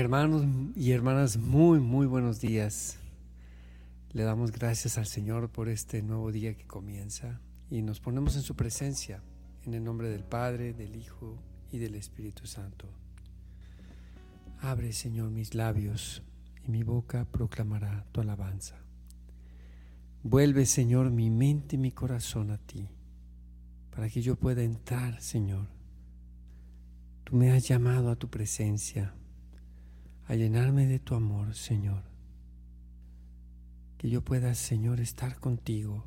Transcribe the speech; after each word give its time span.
Hermanos 0.00 0.46
y 0.76 0.92
hermanas, 0.92 1.36
muy, 1.36 1.78
muy 1.78 2.06
buenos 2.06 2.40
días. 2.40 2.96
Le 4.14 4.22
damos 4.22 4.50
gracias 4.50 4.96
al 4.96 5.04
Señor 5.04 5.50
por 5.50 5.68
este 5.68 6.00
nuevo 6.00 6.32
día 6.32 6.54
que 6.54 6.66
comienza 6.66 7.38
y 7.70 7.82
nos 7.82 8.00
ponemos 8.00 8.34
en 8.34 8.40
su 8.40 8.56
presencia, 8.56 9.22
en 9.66 9.74
el 9.74 9.84
nombre 9.84 10.08
del 10.08 10.24
Padre, 10.24 10.72
del 10.72 10.96
Hijo 10.96 11.36
y 11.70 11.76
del 11.76 11.96
Espíritu 11.96 12.46
Santo. 12.46 12.88
Abre, 14.62 14.94
Señor, 14.94 15.28
mis 15.28 15.54
labios 15.54 16.22
y 16.66 16.70
mi 16.70 16.82
boca 16.82 17.26
proclamará 17.30 18.06
tu 18.10 18.22
alabanza. 18.22 18.76
Vuelve, 20.22 20.64
Señor, 20.64 21.10
mi 21.10 21.28
mente 21.28 21.76
y 21.76 21.78
mi 21.78 21.92
corazón 21.92 22.52
a 22.52 22.56
ti, 22.56 22.88
para 23.94 24.08
que 24.08 24.22
yo 24.22 24.36
pueda 24.36 24.62
entrar, 24.62 25.20
Señor. 25.20 25.66
Tú 27.24 27.36
me 27.36 27.52
has 27.52 27.68
llamado 27.68 28.10
a 28.10 28.16
tu 28.16 28.30
presencia 28.30 29.14
a 30.30 30.36
llenarme 30.36 30.86
de 30.86 31.00
tu 31.00 31.16
amor, 31.16 31.56
Señor. 31.56 32.04
Que 33.98 34.08
yo 34.08 34.22
pueda, 34.22 34.54
Señor, 34.54 35.00
estar 35.00 35.40
contigo, 35.40 36.04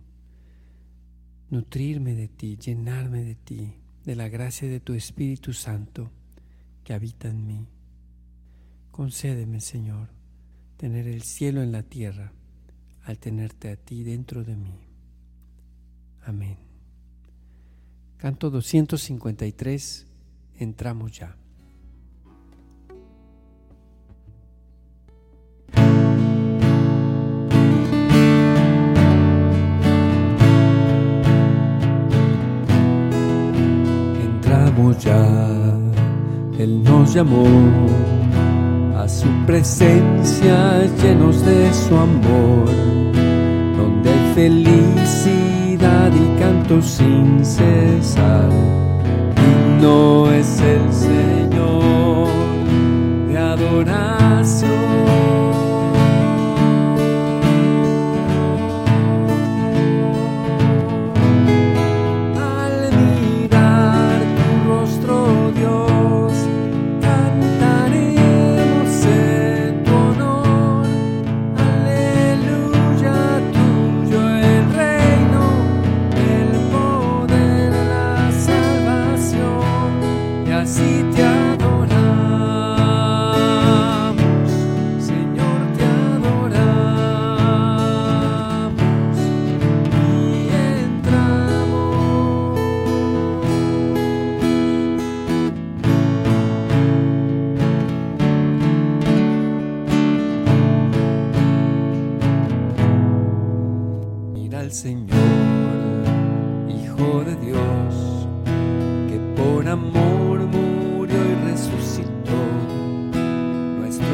nutrirme 1.50 2.16
de 2.16 2.30
ti, 2.30 2.56
llenarme 2.56 3.26
de 3.26 3.36
ti, 3.36 3.74
de 4.06 4.16
la 4.16 4.30
gracia 4.30 4.70
de 4.70 4.80
tu 4.80 4.94
Espíritu 4.94 5.52
Santo 5.52 6.10
que 6.86 6.94
habita 6.94 7.28
en 7.28 7.46
mí. 7.46 7.68
Concédeme, 8.92 9.60
Señor, 9.60 10.08
tener 10.78 11.06
el 11.06 11.24
cielo 11.24 11.62
en 11.62 11.74
la 11.74 11.84
tierra 11.84 12.32
al 13.04 13.20
tenerte 13.20 13.72
a 13.72 13.76
ti 13.76 14.04
dentro 14.04 14.46
de 14.46 14.56
mí. 14.56 14.80
Amén. 16.22 16.60
Canto 18.16 18.50
253, 18.50 20.08
entramos 20.60 21.12
ya. 21.12 21.43
Él 36.64 36.82
nos 36.82 37.14
llamó 37.14 37.46
a 38.96 39.06
su 39.10 39.28
presencia 39.46 40.86
llenos 41.04 41.46
de 41.46 41.74
su 41.74 41.94
amor, 41.94 42.70
donde 43.76 44.10
hay 44.10 44.34
felicidad 44.34 46.10
y 46.14 46.40
canto 46.40 46.82
sin 46.82 47.44
cesar. 47.44 48.50
no 49.82 50.32
es 50.32 50.62
el 50.62 50.94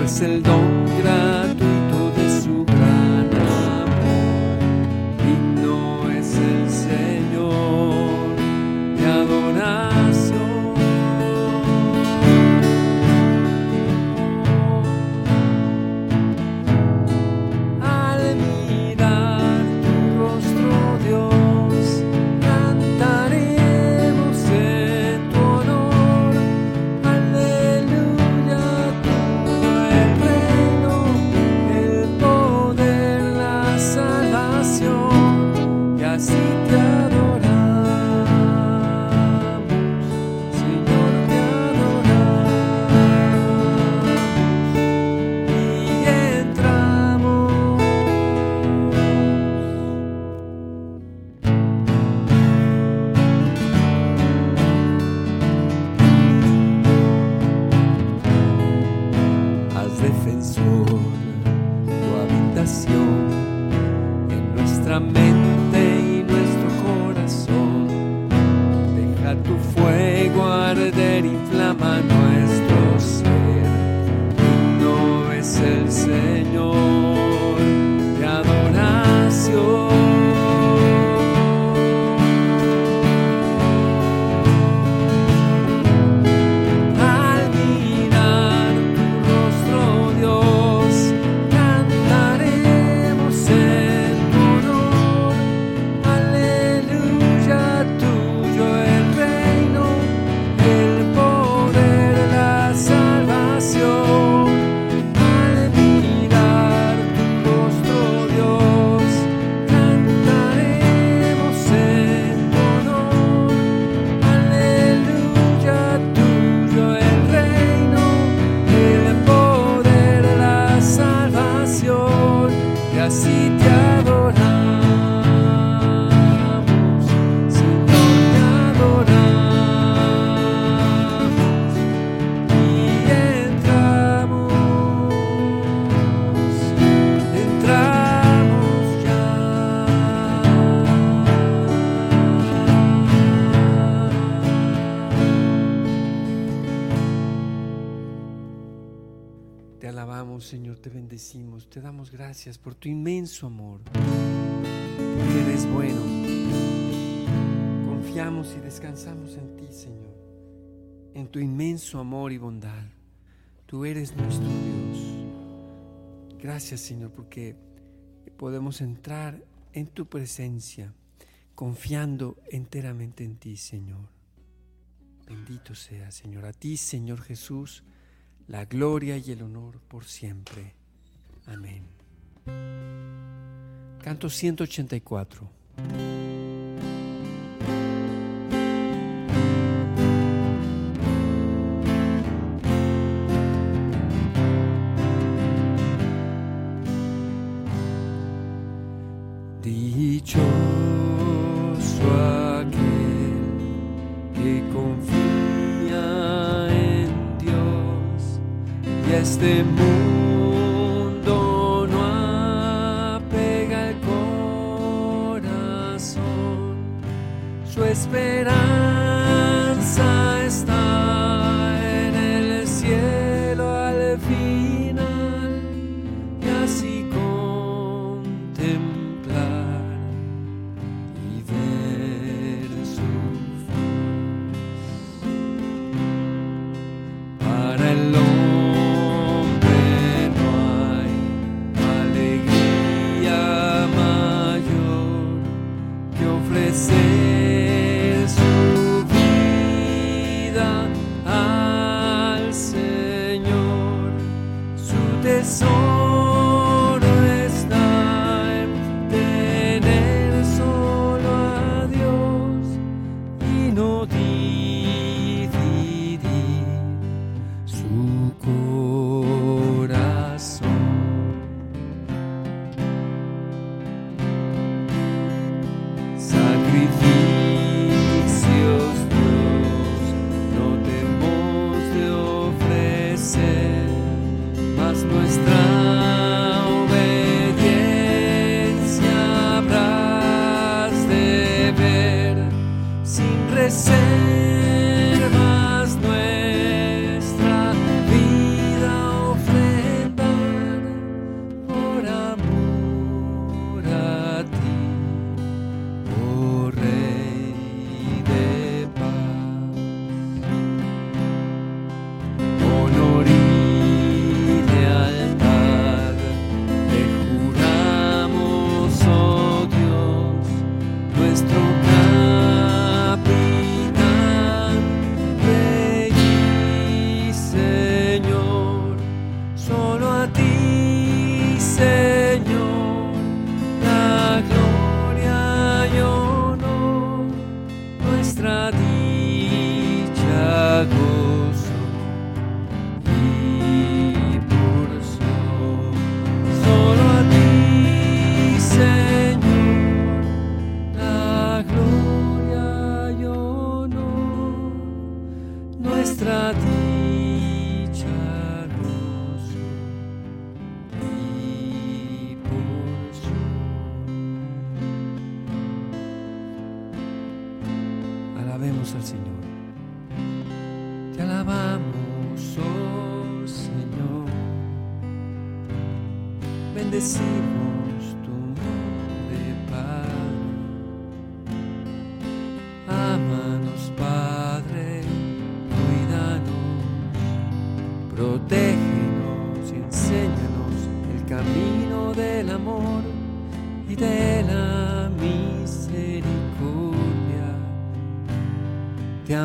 es 0.09 0.21
el 0.21 0.41
don. 0.41 1.28
Te 151.69 151.81
damos 151.81 152.09
gracias 152.09 152.57
por 152.57 152.73
tu 152.73 152.89
inmenso 152.89 153.45
amor, 153.45 153.81
porque 153.83 155.41
eres 155.45 155.71
bueno. 155.71 156.01
Confiamos 157.85 158.55
y 158.57 158.59
descansamos 158.59 159.37
en 159.37 159.55
ti, 159.55 159.67
Señor, 159.71 160.15
en 161.13 161.27
tu 161.27 161.37
inmenso 161.39 161.99
amor 161.99 162.31
y 162.31 162.37
bondad. 162.37 162.85
Tú 163.67 163.85
eres 163.85 164.15
nuestro 164.15 164.47
Dios. 164.47 166.39
Gracias, 166.41 166.81
Señor, 166.81 167.11
porque 167.11 167.55
podemos 168.37 168.81
entrar 168.81 169.43
en 169.73 169.87
tu 169.87 170.07
presencia, 170.07 170.93
confiando 171.53 172.37
enteramente 172.49 173.23
en 173.23 173.35
ti, 173.35 173.57
Señor. 173.57 174.09
Bendito 175.27 175.75
sea, 175.75 176.09
Señor, 176.09 176.45
a 176.45 176.53
ti, 176.53 176.77
Señor 176.77 177.21
Jesús 177.21 177.83
la 178.49 178.65
gloria 178.65 179.15
y 179.17 179.31
el 179.31 179.43
honor 179.43 179.79
por 179.81 180.05
siempre. 180.05 180.78
Amén. 181.53 181.83
Canto 184.01 184.29
184. 184.29 185.49
Al 255.39 255.88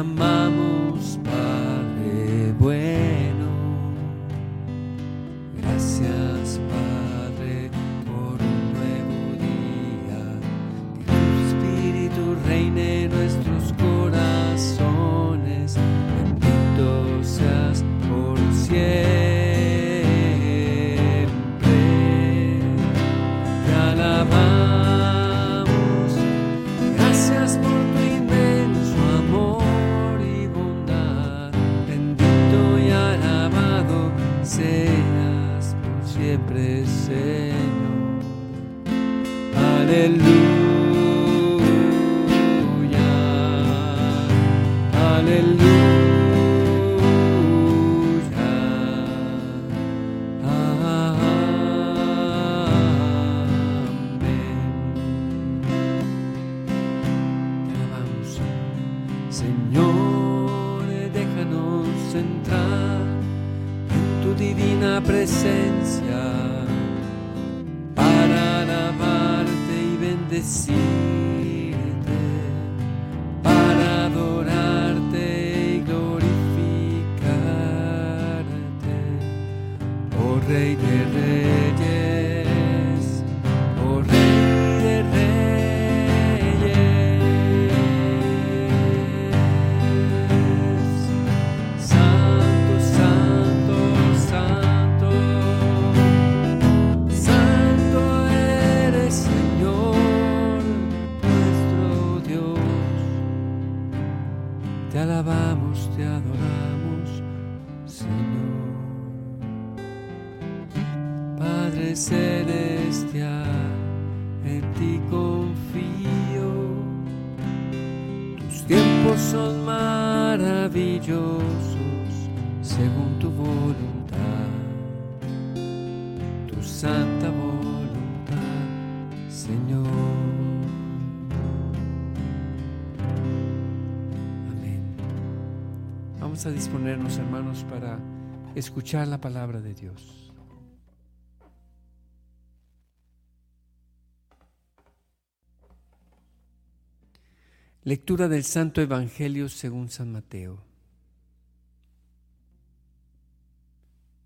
Te 0.05 0.34
y 70.45 71.14
Padre 111.75 111.97
celestial, 111.97 113.51
en 114.45 114.63
ti 114.75 115.01
confío. 115.11 116.53
Tus 118.39 118.63
tiempos 118.63 119.21
son 119.21 119.65
maravillosos 119.65 121.35
según 122.63 123.19
tu 123.19 123.29
voluntad, 123.29 124.47
tu 126.49 126.63
santa 126.63 127.29
voluntad, 127.31 128.37
Señor. 129.29 129.89
Amén. 134.53 134.81
Vamos 136.21 136.47
a 136.47 136.53
disponernos, 136.53 137.19
hermanos, 137.19 137.65
para 137.69 137.99
escuchar 138.55 139.09
la 139.09 139.21
palabra 139.21 139.61
de 139.61 139.75
Dios. 139.75 140.24
Lectura 147.87 148.29
del 148.29 148.45
Santo 148.45 148.81
Evangelio 148.81 149.51
según 149.51 149.91
San 149.91 150.11
Mateo. 150.11 150.59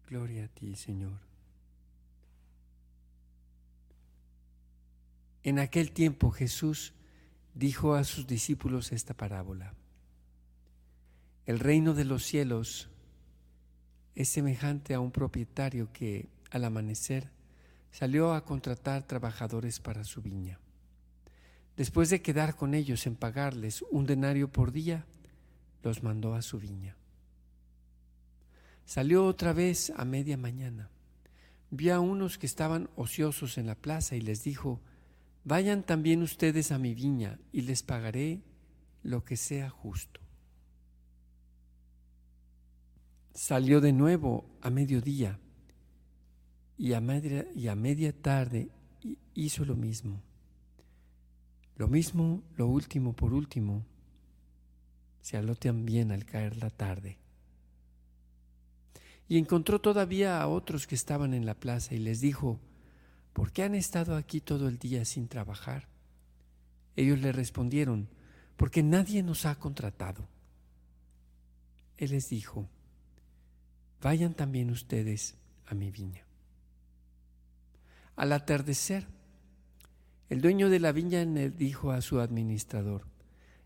Gloria 0.06 0.44
a 0.44 0.46
ti, 0.46 0.76
Señor. 0.76 1.18
En 5.42 5.58
aquel 5.58 5.90
tiempo 5.90 6.30
Jesús 6.30 6.92
dijo 7.52 7.94
a 7.94 8.04
sus 8.04 8.28
discípulos 8.28 8.92
esta 8.92 9.12
parábola. 9.12 9.74
El 11.44 11.58
reino 11.58 11.94
de 11.94 12.04
los 12.04 12.22
cielos 12.22 12.88
es 14.14 14.28
semejante 14.28 14.94
a 14.94 15.00
un 15.00 15.10
propietario 15.10 15.92
que 15.92 16.28
al 16.52 16.64
amanecer 16.64 17.32
salió 17.90 18.34
a 18.34 18.44
contratar 18.44 19.02
trabajadores 19.02 19.80
para 19.80 20.04
su 20.04 20.22
viña. 20.22 20.60
Después 21.78 22.10
de 22.10 22.22
quedar 22.22 22.56
con 22.56 22.74
ellos 22.74 23.06
en 23.06 23.14
pagarles 23.14 23.84
un 23.92 24.04
denario 24.04 24.50
por 24.50 24.72
día, 24.72 25.06
los 25.84 26.02
mandó 26.02 26.34
a 26.34 26.42
su 26.42 26.58
viña. 26.58 26.96
Salió 28.84 29.24
otra 29.24 29.52
vez 29.52 29.92
a 29.96 30.04
media 30.04 30.36
mañana. 30.36 30.90
Vio 31.70 31.94
a 31.94 32.00
unos 32.00 32.36
que 32.36 32.46
estaban 32.46 32.90
ociosos 32.96 33.58
en 33.58 33.66
la 33.66 33.76
plaza 33.76 34.16
y 34.16 34.20
les 34.20 34.42
dijo, 34.42 34.80
Vayan 35.44 35.84
también 35.84 36.20
ustedes 36.22 36.72
a 36.72 36.78
mi 36.78 36.94
viña 36.94 37.38
y 37.52 37.60
les 37.60 37.84
pagaré 37.84 38.42
lo 39.04 39.22
que 39.22 39.36
sea 39.36 39.70
justo. 39.70 40.20
Salió 43.34 43.80
de 43.80 43.92
nuevo 43.92 44.50
a 44.62 44.70
mediodía 44.70 45.38
y 46.76 46.94
a 46.94 47.00
media, 47.00 47.46
y 47.54 47.68
a 47.68 47.76
media 47.76 48.12
tarde 48.12 48.68
hizo 49.34 49.64
lo 49.64 49.76
mismo. 49.76 50.24
Lo 51.78 51.86
mismo, 51.86 52.42
lo 52.56 52.66
último 52.66 53.12
por 53.14 53.32
último, 53.32 53.84
se 55.20 55.36
aló 55.36 55.54
también 55.54 56.10
al 56.10 56.24
caer 56.24 56.56
la 56.56 56.70
tarde. 56.70 57.18
Y 59.28 59.38
encontró 59.38 59.80
todavía 59.80 60.42
a 60.42 60.48
otros 60.48 60.88
que 60.88 60.96
estaban 60.96 61.34
en 61.34 61.46
la 61.46 61.54
plaza 61.54 61.94
y 61.94 61.98
les 61.98 62.20
dijo, 62.20 62.58
¿por 63.32 63.52
qué 63.52 63.62
han 63.62 63.76
estado 63.76 64.16
aquí 64.16 64.40
todo 64.40 64.66
el 64.66 64.78
día 64.78 65.04
sin 65.04 65.28
trabajar? 65.28 65.86
Ellos 66.96 67.20
le 67.20 67.30
respondieron, 67.30 68.08
porque 68.56 68.82
nadie 68.82 69.22
nos 69.22 69.46
ha 69.46 69.54
contratado. 69.54 70.26
Él 71.96 72.10
les 72.10 72.28
dijo, 72.28 72.68
vayan 74.02 74.34
también 74.34 74.70
ustedes 74.70 75.36
a 75.66 75.76
mi 75.76 75.92
viña. 75.92 76.24
Al 78.16 78.32
atardecer, 78.32 79.06
el 80.28 80.42
dueño 80.42 80.68
de 80.68 80.78
la 80.78 80.92
viña 80.92 81.24
dijo 81.24 81.90
a 81.90 82.02
su 82.02 82.20
administrador, 82.20 83.06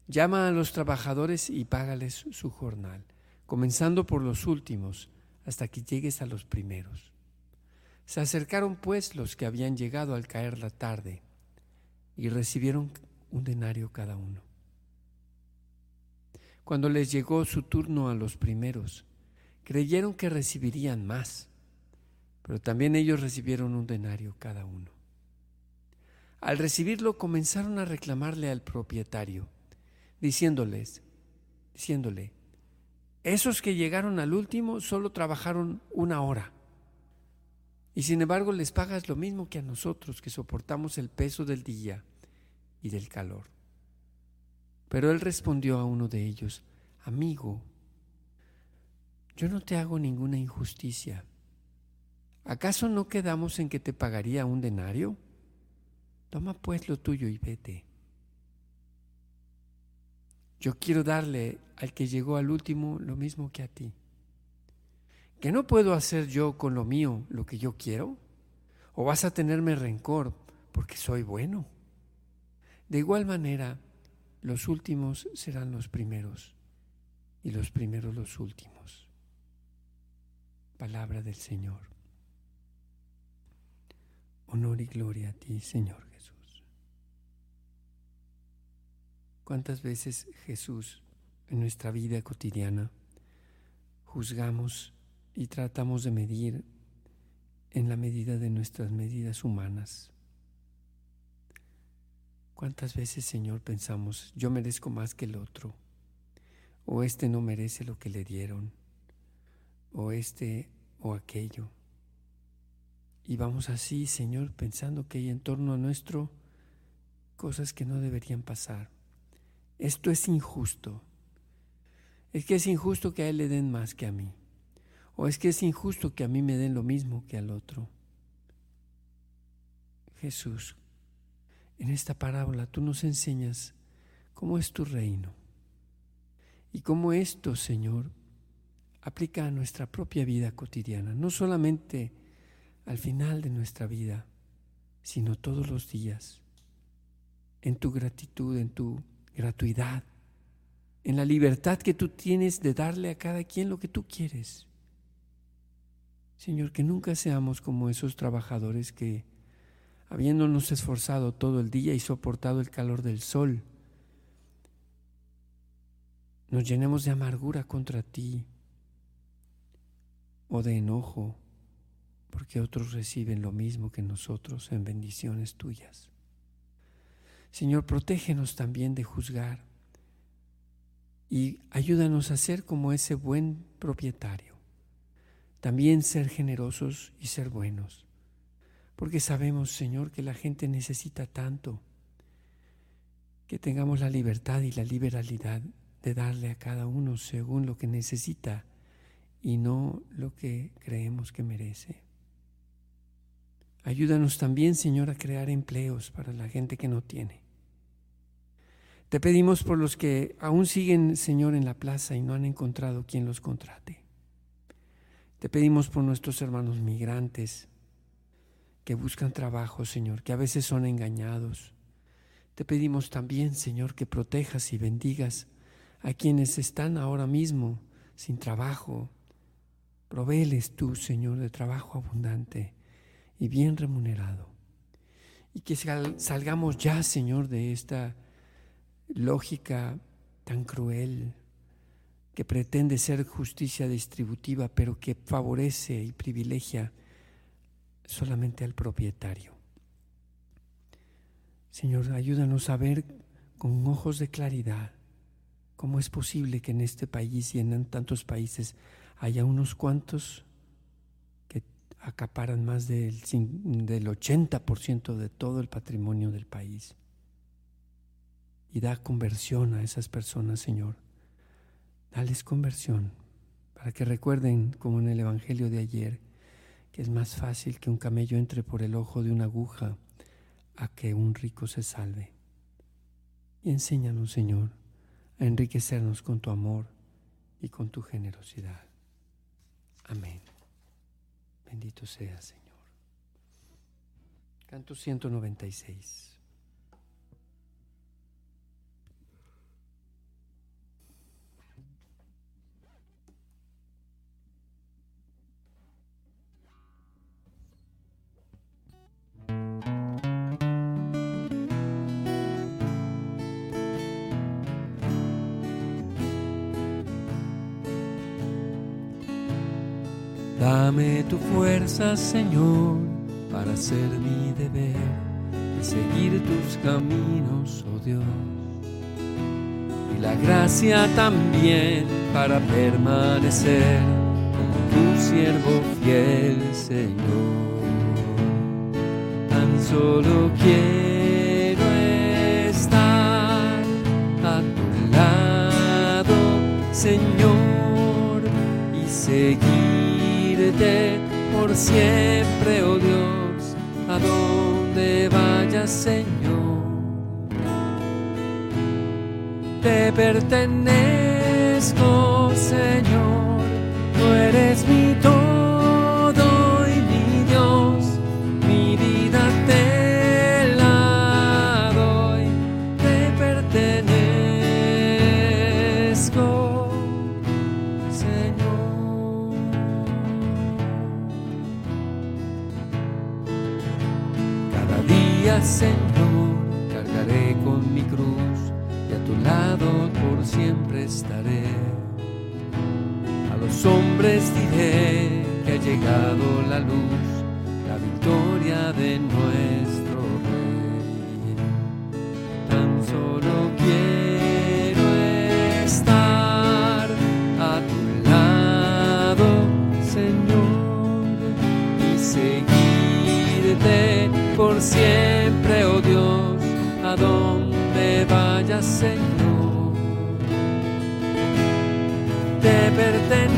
llama 0.06 0.46
a 0.46 0.52
los 0.52 0.72
trabajadores 0.72 1.50
y 1.50 1.64
págales 1.64 2.24
su 2.30 2.50
jornal, 2.50 3.04
comenzando 3.46 4.06
por 4.06 4.22
los 4.22 4.46
últimos 4.46 5.08
hasta 5.44 5.66
que 5.66 5.82
llegues 5.82 6.22
a 6.22 6.26
los 6.26 6.44
primeros. 6.44 7.12
Se 8.06 8.20
acercaron 8.20 8.76
pues 8.76 9.16
los 9.16 9.34
que 9.34 9.46
habían 9.46 9.76
llegado 9.76 10.14
al 10.14 10.28
caer 10.28 10.58
la 10.58 10.70
tarde 10.70 11.22
y 12.16 12.28
recibieron 12.28 12.92
un 13.32 13.42
denario 13.42 13.90
cada 13.90 14.16
uno. 14.16 14.40
Cuando 16.62 16.88
les 16.88 17.10
llegó 17.10 17.44
su 17.44 17.62
turno 17.62 18.08
a 18.08 18.14
los 18.14 18.36
primeros, 18.36 19.04
creyeron 19.64 20.14
que 20.14 20.30
recibirían 20.30 21.04
más, 21.06 21.48
pero 22.42 22.60
también 22.60 22.94
ellos 22.94 23.20
recibieron 23.20 23.74
un 23.74 23.86
denario 23.86 24.36
cada 24.38 24.64
uno. 24.64 25.01
Al 26.42 26.58
recibirlo 26.58 27.18
comenzaron 27.18 27.78
a 27.78 27.84
reclamarle 27.84 28.50
al 28.50 28.62
propietario, 28.62 29.46
diciéndoles, 30.20 31.00
diciéndole, 31.72 32.32
esos 33.22 33.62
que 33.62 33.76
llegaron 33.76 34.18
al 34.18 34.34
último 34.34 34.80
solo 34.80 35.12
trabajaron 35.12 35.80
una 35.92 36.20
hora. 36.20 36.50
Y 37.94 38.02
sin 38.02 38.22
embargo 38.22 38.50
les 38.50 38.72
pagas 38.72 39.08
lo 39.08 39.14
mismo 39.14 39.48
que 39.48 39.60
a 39.60 39.62
nosotros 39.62 40.20
que 40.20 40.30
soportamos 40.30 40.98
el 40.98 41.10
peso 41.10 41.44
del 41.44 41.62
día 41.62 42.02
y 42.82 42.88
del 42.88 43.08
calor. 43.08 43.44
Pero 44.88 45.12
él 45.12 45.20
respondió 45.20 45.78
a 45.78 45.84
uno 45.84 46.08
de 46.08 46.24
ellos, 46.24 46.64
amigo, 47.04 47.62
yo 49.36 49.48
no 49.48 49.60
te 49.60 49.76
hago 49.76 49.96
ninguna 50.00 50.38
injusticia. 50.38 51.24
¿Acaso 52.44 52.88
no 52.88 53.06
quedamos 53.06 53.60
en 53.60 53.68
que 53.68 53.78
te 53.78 53.92
pagaría 53.92 54.44
un 54.44 54.60
denario? 54.60 55.16
Toma 56.32 56.54
pues 56.54 56.88
lo 56.88 56.98
tuyo 56.98 57.28
y 57.28 57.36
vete. 57.36 57.84
Yo 60.58 60.78
quiero 60.78 61.04
darle 61.04 61.58
al 61.76 61.92
que 61.92 62.06
llegó 62.06 62.38
al 62.38 62.50
último 62.50 62.98
lo 62.98 63.16
mismo 63.16 63.52
que 63.52 63.62
a 63.62 63.68
ti. 63.68 63.92
¿Que 65.42 65.52
no 65.52 65.66
puedo 65.66 65.92
hacer 65.92 66.28
yo 66.28 66.56
con 66.56 66.74
lo 66.74 66.86
mío 66.86 67.22
lo 67.28 67.44
que 67.44 67.58
yo 67.58 67.76
quiero? 67.76 68.16
¿O 68.94 69.04
vas 69.04 69.26
a 69.26 69.34
tenerme 69.34 69.76
rencor 69.76 70.32
porque 70.72 70.96
soy 70.96 71.22
bueno? 71.22 71.66
De 72.88 72.96
igual 72.96 73.26
manera, 73.26 73.78
los 74.40 74.68
últimos 74.68 75.28
serán 75.34 75.70
los 75.70 75.88
primeros 75.88 76.54
y 77.42 77.50
los 77.50 77.70
primeros 77.70 78.14
los 78.14 78.40
últimos. 78.40 79.06
Palabra 80.78 81.20
del 81.20 81.34
Señor. 81.34 81.80
Honor 84.46 84.80
y 84.80 84.86
gloria 84.86 85.28
a 85.28 85.32
ti, 85.34 85.60
Señor. 85.60 86.11
¿Cuántas 89.44 89.82
veces 89.82 90.28
Jesús 90.46 91.02
en 91.48 91.60
nuestra 91.60 91.90
vida 91.90 92.22
cotidiana 92.22 92.90
juzgamos 94.04 94.92
y 95.34 95.48
tratamos 95.48 96.04
de 96.04 96.12
medir 96.12 96.64
en 97.72 97.88
la 97.88 97.96
medida 97.96 98.38
de 98.38 98.50
nuestras 98.50 98.90
medidas 98.92 99.42
humanas? 99.42 100.12
¿Cuántas 102.54 102.94
veces, 102.94 103.24
Señor, 103.24 103.60
pensamos, 103.60 104.32
yo 104.36 104.48
merezco 104.48 104.90
más 104.90 105.12
que 105.12 105.24
el 105.24 105.34
otro? 105.34 105.74
O 106.86 107.02
este 107.02 107.28
no 107.28 107.40
merece 107.40 107.84
lo 107.84 107.98
que 107.98 108.10
le 108.10 108.22
dieron, 108.22 108.70
o 109.92 110.12
este 110.12 110.68
o 111.00 111.14
aquello. 111.14 111.68
Y 113.24 113.36
vamos 113.36 113.70
así, 113.70 114.06
Señor, 114.06 114.52
pensando 114.52 115.08
que 115.08 115.18
hay 115.18 115.30
en 115.30 115.40
torno 115.40 115.74
a 115.74 115.78
nuestro 115.78 116.30
cosas 117.36 117.72
que 117.72 117.84
no 117.84 118.00
deberían 118.00 118.42
pasar. 118.42 118.91
Esto 119.78 120.10
es 120.10 120.28
injusto, 120.28 121.02
Es 122.32 122.46
que 122.46 122.54
es 122.54 122.66
injusto 122.66 123.12
que 123.12 123.24
a 123.24 123.28
él 123.28 123.36
le 123.36 123.48
den 123.48 123.70
más 123.70 123.94
que 123.94 124.06
a 124.06 124.12
mí. 124.12 124.32
O 125.16 125.28
es 125.28 125.38
que 125.38 125.48
es 125.48 125.62
injusto 125.62 126.14
que 126.14 126.24
a 126.24 126.28
mí 126.28 126.40
me 126.40 126.56
den 126.56 126.72
lo 126.72 126.82
mismo 126.82 127.26
que 127.26 127.36
al 127.36 127.50
otro. 127.50 127.88
Jesús, 130.16 130.76
en 131.78 131.90
esta 131.90 132.14
parábola 132.14 132.66
tú 132.66 132.80
nos 132.80 133.04
enseñas 133.04 133.74
cómo 134.34 134.56
es 134.56 134.72
tu 134.72 134.84
reino 134.84 135.34
y 136.72 136.80
cómo 136.80 137.12
esto, 137.12 137.54
Señor, 137.56 138.12
aplica 139.02 139.46
a 139.46 139.50
nuestra 139.50 139.86
propia 139.86 140.24
vida 140.24 140.52
cotidiana, 140.52 141.12
no 141.12 141.30
solamente 141.30 142.12
al 142.86 142.98
final 142.98 143.42
de 143.42 143.50
nuestra 143.50 143.86
vida, 143.86 144.26
sino 145.02 145.36
todos 145.36 145.68
los 145.68 145.90
días, 145.90 146.40
en 147.60 147.76
tu 147.76 147.90
gratitud, 147.90 148.56
en 148.56 148.70
tu 148.70 149.02
gratuidad, 149.34 150.04
en 151.04 151.16
la 151.16 151.24
libertad 151.24 151.78
que 151.78 151.94
tú 151.94 152.08
tienes 152.08 152.60
de 152.60 152.74
darle 152.74 153.10
a 153.10 153.18
cada 153.18 153.44
quien 153.44 153.68
lo 153.68 153.78
que 153.78 153.88
tú 153.88 154.04
quieres. 154.06 154.66
Señor, 156.36 156.72
que 156.72 156.82
nunca 156.82 157.14
seamos 157.14 157.60
como 157.60 157.88
esos 157.88 158.16
trabajadores 158.16 158.92
que, 158.92 159.24
habiéndonos 160.08 160.72
esforzado 160.72 161.32
todo 161.32 161.60
el 161.60 161.70
día 161.70 161.94
y 161.94 162.00
soportado 162.00 162.60
el 162.60 162.70
calor 162.70 163.02
del 163.02 163.20
sol, 163.20 163.62
nos 166.50 166.64
llenemos 166.64 167.04
de 167.04 167.10
amargura 167.10 167.64
contra 167.64 168.02
ti 168.02 168.44
o 170.48 170.62
de 170.62 170.76
enojo 170.76 171.36
porque 172.32 172.60
otros 172.60 172.92
reciben 172.92 173.42
lo 173.42 173.52
mismo 173.52 173.92
que 173.92 174.02
nosotros 174.02 174.72
en 174.72 174.84
bendiciones 174.84 175.54
tuyas. 175.54 176.11
Señor, 177.52 177.84
protégenos 177.84 178.56
también 178.56 178.94
de 178.94 179.04
juzgar 179.04 179.62
y 181.28 181.60
ayúdanos 181.70 182.30
a 182.30 182.36
ser 182.36 182.64
como 182.64 182.92
ese 182.92 183.14
buen 183.14 183.64
propietario. 183.78 184.54
También 185.60 186.02
ser 186.02 186.28
generosos 186.28 187.12
y 187.20 187.28
ser 187.28 187.50
buenos, 187.50 188.04
porque 188.96 189.20
sabemos, 189.20 189.70
Señor, 189.70 190.10
que 190.10 190.22
la 190.22 190.34
gente 190.34 190.66
necesita 190.66 191.26
tanto 191.26 191.80
que 193.46 193.58
tengamos 193.58 194.00
la 194.00 194.10
libertad 194.10 194.62
y 194.62 194.72
la 194.72 194.82
liberalidad 194.82 195.60
de 196.02 196.14
darle 196.14 196.50
a 196.50 196.54
cada 196.54 196.86
uno 196.86 197.16
según 197.18 197.66
lo 197.66 197.76
que 197.76 197.86
necesita 197.86 198.64
y 199.42 199.58
no 199.58 200.02
lo 200.10 200.34
que 200.34 200.72
creemos 200.80 201.32
que 201.32 201.42
merece. 201.42 202.00
Ayúdanos 203.84 204.38
también, 204.38 204.74
Señor, 204.74 205.10
a 205.10 205.16
crear 205.16 205.50
empleos 205.50 206.10
para 206.10 206.32
la 206.32 206.48
gente 206.48 206.76
que 206.76 206.88
no 206.88 207.02
tiene. 207.02 207.41
Te 209.12 209.20
pedimos 209.20 209.62
por 209.62 209.76
los 209.76 209.98
que 209.98 210.36
aún 210.40 210.64
siguen, 210.64 211.18
Señor, 211.18 211.54
en 211.54 211.66
la 211.66 211.74
plaza 211.74 212.16
y 212.16 212.22
no 212.22 212.32
han 212.32 212.46
encontrado 212.46 213.04
quien 213.06 213.26
los 213.26 213.42
contrate. 213.42 214.00
Te 215.38 215.50
pedimos 215.50 215.90
por 215.90 216.02
nuestros 216.02 216.40
hermanos 216.40 216.80
migrantes 216.80 217.68
que 218.84 218.94
buscan 218.94 219.30
trabajo, 219.30 219.84
Señor, 219.84 220.22
que 220.22 220.32
a 220.32 220.36
veces 220.36 220.64
son 220.64 220.86
engañados. 220.86 221.74
Te 222.54 222.64
pedimos 222.64 223.10
también, 223.10 223.54
Señor, 223.54 223.94
que 223.94 224.06
protejas 224.06 224.72
y 224.72 224.78
bendigas 224.78 225.46
a 226.00 226.14
quienes 226.14 226.56
están 226.56 226.96
ahora 226.96 227.26
mismo 227.26 227.80
sin 228.14 228.38
trabajo. 228.38 229.10
Provéles 230.08 230.74
tú, 230.74 230.96
Señor, 230.96 231.36
de 231.36 231.50
trabajo 231.50 231.98
abundante 231.98 232.72
y 233.38 233.48
bien 233.48 233.76
remunerado. 233.76 234.48
Y 235.52 235.60
que 235.60 235.76
salgamos 235.76 236.78
ya, 236.78 237.02
Señor, 237.02 237.48
de 237.48 237.72
esta 237.72 238.16
lógica 239.08 239.98
tan 240.44 240.64
cruel 240.64 241.34
que 242.34 242.44
pretende 242.44 242.98
ser 242.98 243.24
justicia 243.26 243.88
distributiva, 243.88 244.68
pero 244.68 244.98
que 244.98 245.14
favorece 245.14 246.02
y 246.02 246.12
privilegia 246.12 246.92
solamente 248.04 248.64
al 248.64 248.74
propietario. 248.74 249.52
Señor, 251.70 252.12
ayúdanos 252.12 252.70
a 252.70 252.76
ver 252.76 253.04
con 253.58 253.86
ojos 253.86 254.18
de 254.18 254.28
claridad 254.28 254.92
¿Cómo 255.82 255.98
es 255.98 256.10
posible 256.10 256.60
que 256.60 256.70
en 256.70 256.80
este 256.80 257.08
país 257.08 257.56
y 257.56 257.58
en 257.58 257.84
tantos 257.86 258.22
países 258.22 258.76
haya 259.18 259.44
unos 259.44 259.74
cuantos 259.74 260.44
que 261.48 261.64
acaparan 261.98 262.64
más 262.64 262.86
del, 262.86 263.20
del 263.20 264.06
80% 264.06 265.16
de 265.16 265.28
todo 265.28 265.58
el 265.58 265.66
patrimonio 265.66 266.30
del 266.30 266.46
país? 266.46 266.94
Y 268.72 268.80
da 268.80 268.96
conversión 268.96 269.74
a 269.74 269.82
esas 269.82 270.08
personas, 270.08 270.60
Señor. 270.60 270.96
Dales 272.10 272.42
conversión 272.42 273.12
para 273.74 273.92
que 273.92 274.04
recuerden, 274.04 274.72
como 274.78 275.00
en 275.00 275.08
el 275.08 275.20
Evangelio 275.20 275.68
de 275.68 275.78
ayer, 275.78 276.20
que 276.92 277.02
es 277.02 277.08
más 277.08 277.34
fácil 277.34 277.80
que 277.80 277.90
un 277.90 277.96
camello 277.96 278.36
entre 278.36 278.62
por 278.62 278.82
el 278.82 278.94
ojo 278.94 279.22
de 279.22 279.32
una 279.32 279.44
aguja 279.44 279.96
a 280.76 280.88
que 280.88 281.14
un 281.14 281.34
rico 281.34 281.66
se 281.66 281.82
salve. 281.82 282.30
Y 283.64 283.70
enséñanos, 283.70 284.32
Señor, 284.32 284.70
enriquecernos 285.38 286.22
con 286.22 286.40
tu 286.40 286.50
amor 286.50 286.86
y 287.60 287.68
con 287.68 287.90
tu 287.90 288.02
generosidad. 288.02 288.84
Amén. 290.04 290.40
Bendito 291.66 292.06
sea, 292.06 292.40
Señor. 292.40 292.62
Canto 294.66 294.94
196. 294.94 296.31
Dame 320.94 321.22
tu 321.22 321.38
fuerza, 321.38 322.14
Señor, 322.14 322.98
para 323.50 323.72
hacer 323.72 324.10
mi 324.18 324.52
deber 324.52 324.94
y 325.80 325.82
seguir 325.82 326.42
tus 326.42 326.76
caminos, 326.82 327.82
oh 327.88 327.98
Dios. 328.04 328.22
Y 330.14 330.20
la 330.20 330.34
gracia 330.34 331.08
también 331.16 332.04
para 332.34 332.60
permanecer 332.60 334.00
como 334.52 334.74
tu 334.92 335.18
siervo 335.18 335.80
fiel, 336.04 336.58
Señor. 336.74 337.16
Tan 339.48 339.82
solo 339.82 340.50
quiero 340.62 341.11
por 351.52 351.74
siempre, 351.74 352.82
oh 352.82 352.98
Dios, 352.98 353.76
a 354.08 354.18
donde 354.18 355.28
vayas, 355.28 355.90
Señor. 355.90 356.72
Te 359.82 360.12
pertenezco, 360.12 362.00
Señor, 362.54 363.60
tú 364.18 364.32
eres 364.32 364.86
mi 364.88 365.14
todo 365.22 365.31
Cargaré 385.52 387.52
con 387.62 387.92
mi 387.92 388.00
cruz 388.04 388.72
y 389.10 389.12
a 389.12 389.22
tu 389.26 389.36
lado 389.44 390.08
por 390.14 390.46
siempre 390.46 391.04
estaré. 391.04 391.64
A 393.52 393.58
los 393.58 393.84
hombres 393.84 394.50
diré 394.54 395.44
que 395.66 395.72
ha 395.72 395.76
llegado 395.76 396.62
la 396.70 396.78
luz, 396.78 397.44
la 397.86 397.98
victoria 397.98 398.94
de 398.94 399.18
nuestro 399.18 400.01
verte 423.02 423.51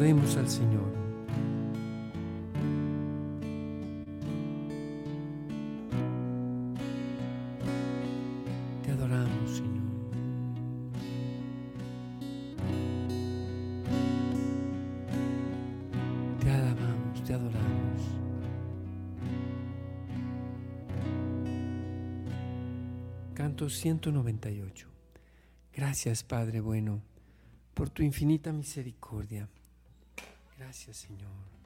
al 0.00 0.48
Señor. 0.48 0.90
Te 8.82 8.92
adoramos, 8.92 9.50
Señor. 9.50 9.82
Te 16.40 16.50
alabamos, 16.50 17.24
te 17.24 17.34
adoramos. 17.34 18.02
Canto 23.34 23.68
198. 23.68 24.88
Gracias, 25.74 26.24
Padre 26.24 26.60
bueno, 26.60 27.02
por 27.74 27.90
tu 27.90 28.02
infinita 28.02 28.50
misericordia 28.50 29.46
Gracias, 30.60 30.98
Señor. 30.98 31.59